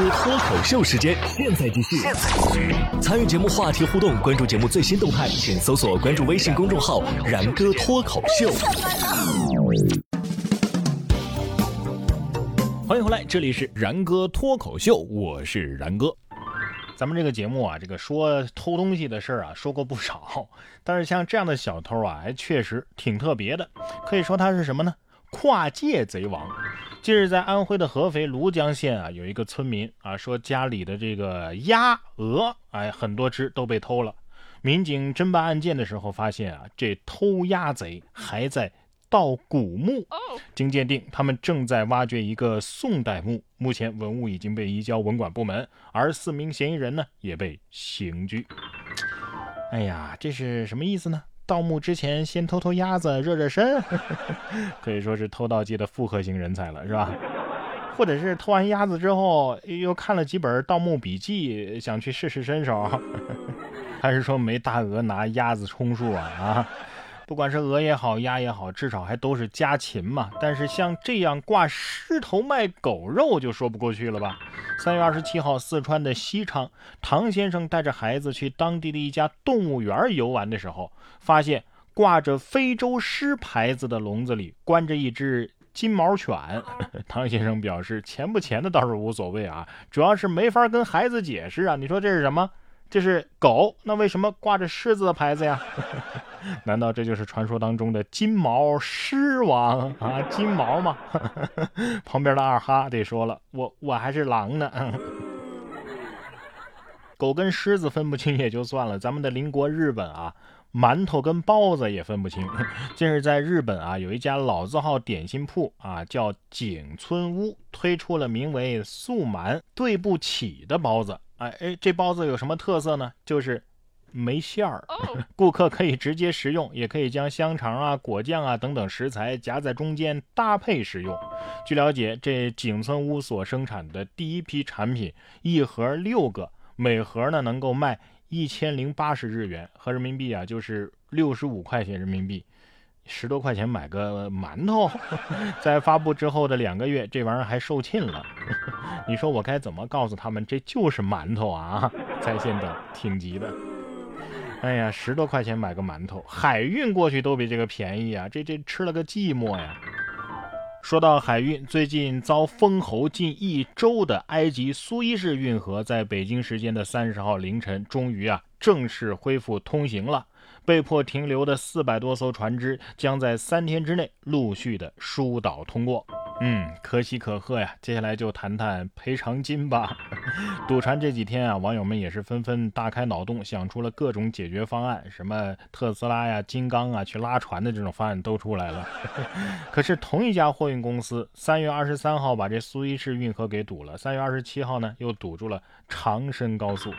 [0.00, 1.98] 哥脱口秀时间，现在继续。
[3.02, 8.50] 参与节目话题互动，关注节目最新动态，请搜索关注微信公众号“然哥脱口秀”。
[12.88, 16.16] 欢迎回来，这里是然哥脱口秀，我是然哥。
[16.96, 20.48] 咱们这个节目啊，这个说偷东西的事儿啊，说过不少，
[20.82, 23.68] 但是像这样的小偷啊，还确实挺特别的。
[24.06, 24.94] 可以说他是什么呢？
[25.30, 26.48] 跨界贼王。
[27.00, 34.14] 近日，在安徽的合肥庐江县啊，有一个村民啊说家里的这个鸭、鹅，哎，很多只都被偷了。
[34.60, 38.70] 民警侦办案件的时候发现啊，这偷鸭贼还在
[39.08, 40.06] 盗古墓。
[40.54, 48.46] 经鉴定，他们正在挖掘一个宋代墓，目前文物已经被移交文管部门，而四名嫌疑人呢也被刑拘。
[49.72, 51.22] 哎呀，这是什么意思呢？
[51.50, 53.82] 盗墓之前先偷偷鸭子热热身，
[54.80, 57.10] 可以说是偷盗界的复合型人才了，是吧？
[57.96, 62.88] 或者是偷完鸭子之后又看了几本盗墓笔记，想去试试身手，
[64.00, 66.22] 还是说没大鹅拿鸭子充数啊？
[66.22, 66.68] 啊？
[67.30, 70.30] 不管是鹅也好，鸭也好，至少还都是家禽嘛。
[70.40, 74.36] 但是像这样挂狮头卖狗肉，就说不过去了吧？
[74.80, 76.68] 三月二十七号，四川的西昌，
[77.00, 81.62] 唐先生带着孩子去当地的一家动物园游玩的时候，发现
[81.94, 86.36] 挂着非洲狮牌子的笼子里关着一只金毛犬。
[87.06, 91.76] 唐先生表示，钱不钱的倒是无所谓啊，主要是没法跟孩子解释啊。
[91.76, 92.50] 你说这是什么？
[92.90, 95.62] 这是狗，那为什么挂着狮子的牌子呀？
[96.64, 100.22] 难道这就是传说当中的金毛狮王啊？
[100.30, 100.96] 金毛吗？
[102.04, 104.70] 旁边的二哈得说了，我我还是狼呢。
[107.16, 110.34] 狗跟狮子分不清也就算了，咱们的邻国日本啊，
[110.72, 112.48] 馒头跟包子也分不清。
[112.96, 121.18] 近日在日本啊，有一家老字号点心铺啊，叫景村屋，推出了名为“素馒对不起”的包子。
[121.36, 123.12] 哎哎，这包子有什么特色呢？
[123.26, 123.62] 就是
[124.12, 124.84] 没馅儿，
[125.36, 131.16] 顾客可以直接食用，也可以将香肠啊、果酱啊等等食材夹在中间搭配食用。
[131.66, 135.12] 据了解，这景村屋所生产的第一批产品，
[135.42, 137.98] 一盒六个，每盒呢能够卖
[138.28, 142.44] 一千零八十日元，合人民币啊就是六十五块钱人民币。
[143.06, 144.88] 十多块钱买个馒头，
[145.60, 148.24] 在发布之后的两个月，这玩意儿还售罄了。
[149.08, 151.90] 你说我该怎么告诉他们这就是馒头啊？
[152.20, 153.52] 在线等，挺急的。
[154.62, 158.28] 哎呀，十多块钱买个馒头，海运过去都比这个便宜啊！
[158.28, 159.80] 这这吃了个寂寞呀。
[160.82, 170.26] 说到海运，最近遭封喉近一周的埃及苏伊士运河，在北京时间的三十号凌晨，终于啊正式恢复通行了。
[170.66, 176.06] 被迫停留的四百多艘船只将在三天之内陆续的疏导通过。
[176.42, 177.74] 嗯，可喜可贺呀！
[177.82, 179.94] 接下来就谈谈赔偿金吧。
[180.66, 188.88] 堵船这几天啊，网友们也是纷纷大开脑洞，想出了各种解决方案，什么特斯拉呀、金刚啊去拉船的这种方案都出来了。
[189.70, 196.90] 可是同一家货运公司，三月二十三号把这苏伊士运河给堵了，三月二十七号呢又堵住了长深高速。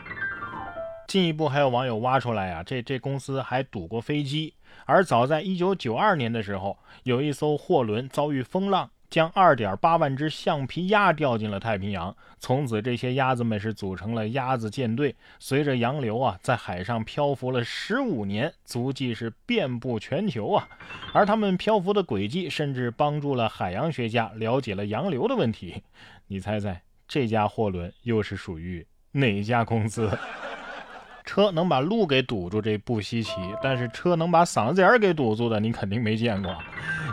[1.08, 4.54] 进一步还有网友挖出来呀，这这公司还堵过飞机。
[4.86, 12.16] 而早在一九九二年的时候，有一艘货轮遭遇风浪，将二点八万只橡皮鸭掉进了太平洋。
[12.40, 20.68] 从此，这些鸭子们是组成了鸭子舰队，随着洋流啊，在海上漂浮了十五年，足迹是遍布全球啊。
[21.14, 25.84] 而他们漂浮的轨迹，甚至帮助了海洋学家了解了洋流的问题。
[26.28, 30.18] 你猜猜，这家货轮又是属于哪家公司？
[31.26, 36.56] 车能把路给堵住，这不稀奇；但是车能把嗓子眼儿给堵住的，你肯定没见过。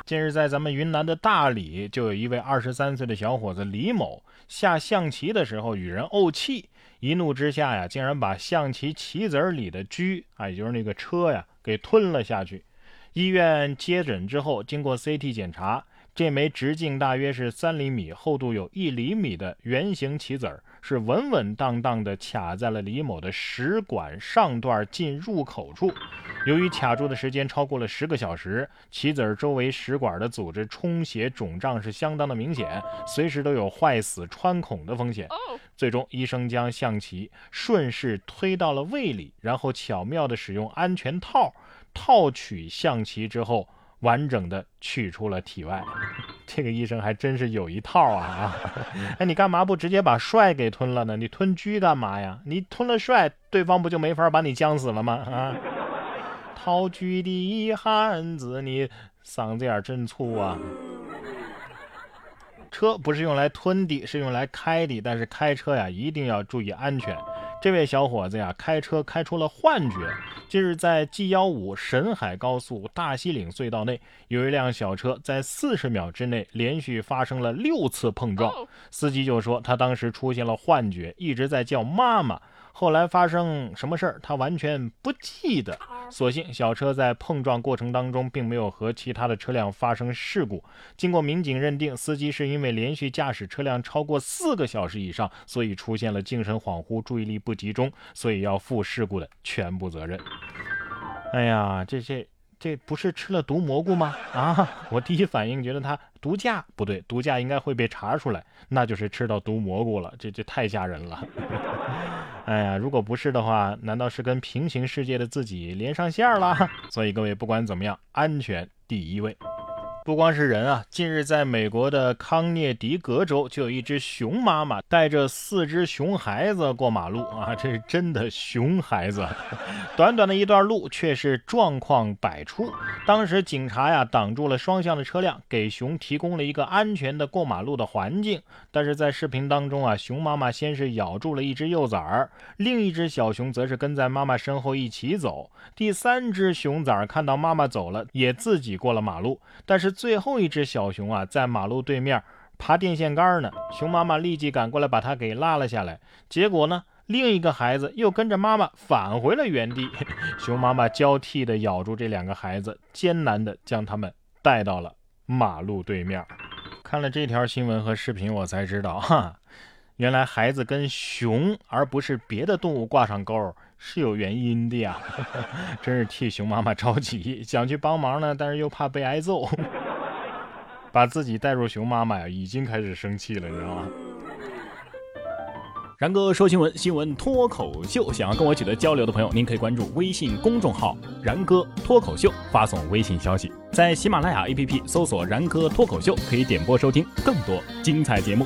[0.07, 6.69] 近日，在咱们云南的大理，就有一位二十三岁的小伙子李某下象棋的时候与人怄气，
[7.01, 10.03] 一怒之下呀，竟然把象棋棋子里的车
[10.37, 12.65] 啊，也就是那个车呀，给吞了下去。
[13.13, 15.85] 医院接诊之后，经过 CT 检查。
[16.19, 25.95] 这枚直径大约是三厘米、厚度有一厘米的圆形棋子儿，是稳稳当当的卡在了李某的食管上段进入口处。
[26.45, 35.29] 由于卡住的时间超过了十个小时，棋子儿周围食管的组织充血肿胀是相当的明显，随时都有坏死穿孔的风险。
[35.77, 41.55] 最终，医生将象棋顺势推到了胃里，然后巧妙地使用安全套
[41.95, 43.69] 套取象棋之后。
[44.01, 45.83] 完整的取出了体外，
[46.47, 48.57] 这个医生还真是有一套啊啊！
[49.19, 51.17] 哎，你干嘛不直接把帅给吞了呢？
[51.17, 52.39] 你吞车干嘛呀？
[52.45, 55.15] 你吞了帅，对方不就没法把你将死了吗？
[55.15, 55.55] 啊！
[56.55, 58.89] 掏狙的汉子，你
[59.25, 60.59] 嗓子眼真粗啊！
[62.71, 65.01] 车不是用来吞的，是用来开的。
[65.01, 67.17] 但是开车呀，一定要注意安全。
[67.61, 69.97] 这位小伙子呀，开车开出了幻觉。
[70.49, 78.55] 近日，在 G 幺五沈海高速大西岭隧道内，有一辆小车在四十秒之内连续发生了六次碰撞。
[78.93, 82.41] 司机就说，他当时出现了幻觉，一直在叫妈妈。
[82.73, 85.79] 后来发生什么事儿，他完全不记得。
[86.11, 90.65] 所幸小车在碰撞过程当中并没有和其他的车辆发生事故。
[90.97, 100.19] 经过民警认定，司机是因为连续驾驶车辆超过四个小时以上，所以出现了精神恍惚、注意力不集中，所以要负事故的全部责任。
[101.35, 102.27] 哎呀，这这
[102.59, 104.17] 这不是吃了毒蘑菇吗？
[104.33, 111.23] 啊，我第一反应觉得他毒驾不对，毒驾应该会被查出来，那就是吃到毒蘑菇了，这这太吓人了。
[112.49, 116.57] 哎呀，如果不是的话，难道是跟平行世界的自己连上线了？
[116.91, 119.37] 所以各位，不管怎么样，安全第一位。
[120.09, 129.29] 不光是人啊，近日在美国的康涅狄格州，就有一只熊妈妈带着四只熊孩子过马路啊，这是真的熊孩子。
[129.99, 132.73] 短短的一段路，却是状况百出。
[133.07, 138.41] 当时警察呀挡住了双向的车辆，给熊提供了一个安全的过马路的环境。
[138.71, 145.51] 但是在视频当中啊，熊妈妈先是咬住了一只幼崽儿，另一只小熊则是跟在妈妈身后一起走。
[145.77, 149.95] 第三只熊崽儿看到妈妈走了，也自己过了马路，但是。
[149.99, 152.23] 最后一只小熊啊，在马路对面
[152.57, 153.51] 爬电线杆呢。
[153.73, 155.99] 熊妈妈立即赶过来把它给拉了下来。
[156.29, 159.91] 结果呢，另一个孩子又跟着妈妈返回了原地。
[160.39, 164.95] 熊妈妈交替的咬住这两个孩子，艰难的将他们带到了
[165.27, 166.25] 马路对面。
[166.85, 169.35] 看了这条新闻和视频，我才知道，哈，
[169.97, 173.53] 原来孩子跟熊而不是别的动物挂上钩。
[173.81, 174.99] 是有原因的呀，
[175.81, 179.49] 真是替熊妈妈着急，想去帮忙呢，但是又怕被挨揍，
[180.99, 183.89] 把自己带入熊妈妈呀，已经开始生气了，你知道吗？
[185.97, 198.45] 然哥说新闻，新闻脱口秀，想要跟我取得交流的朋友，您可以关注微信公众号“然哥脱口秀”，发送微信消息，在喜马拉雅 APP 搜索“然哥脱口秀”，可以点播收听更多精彩节目。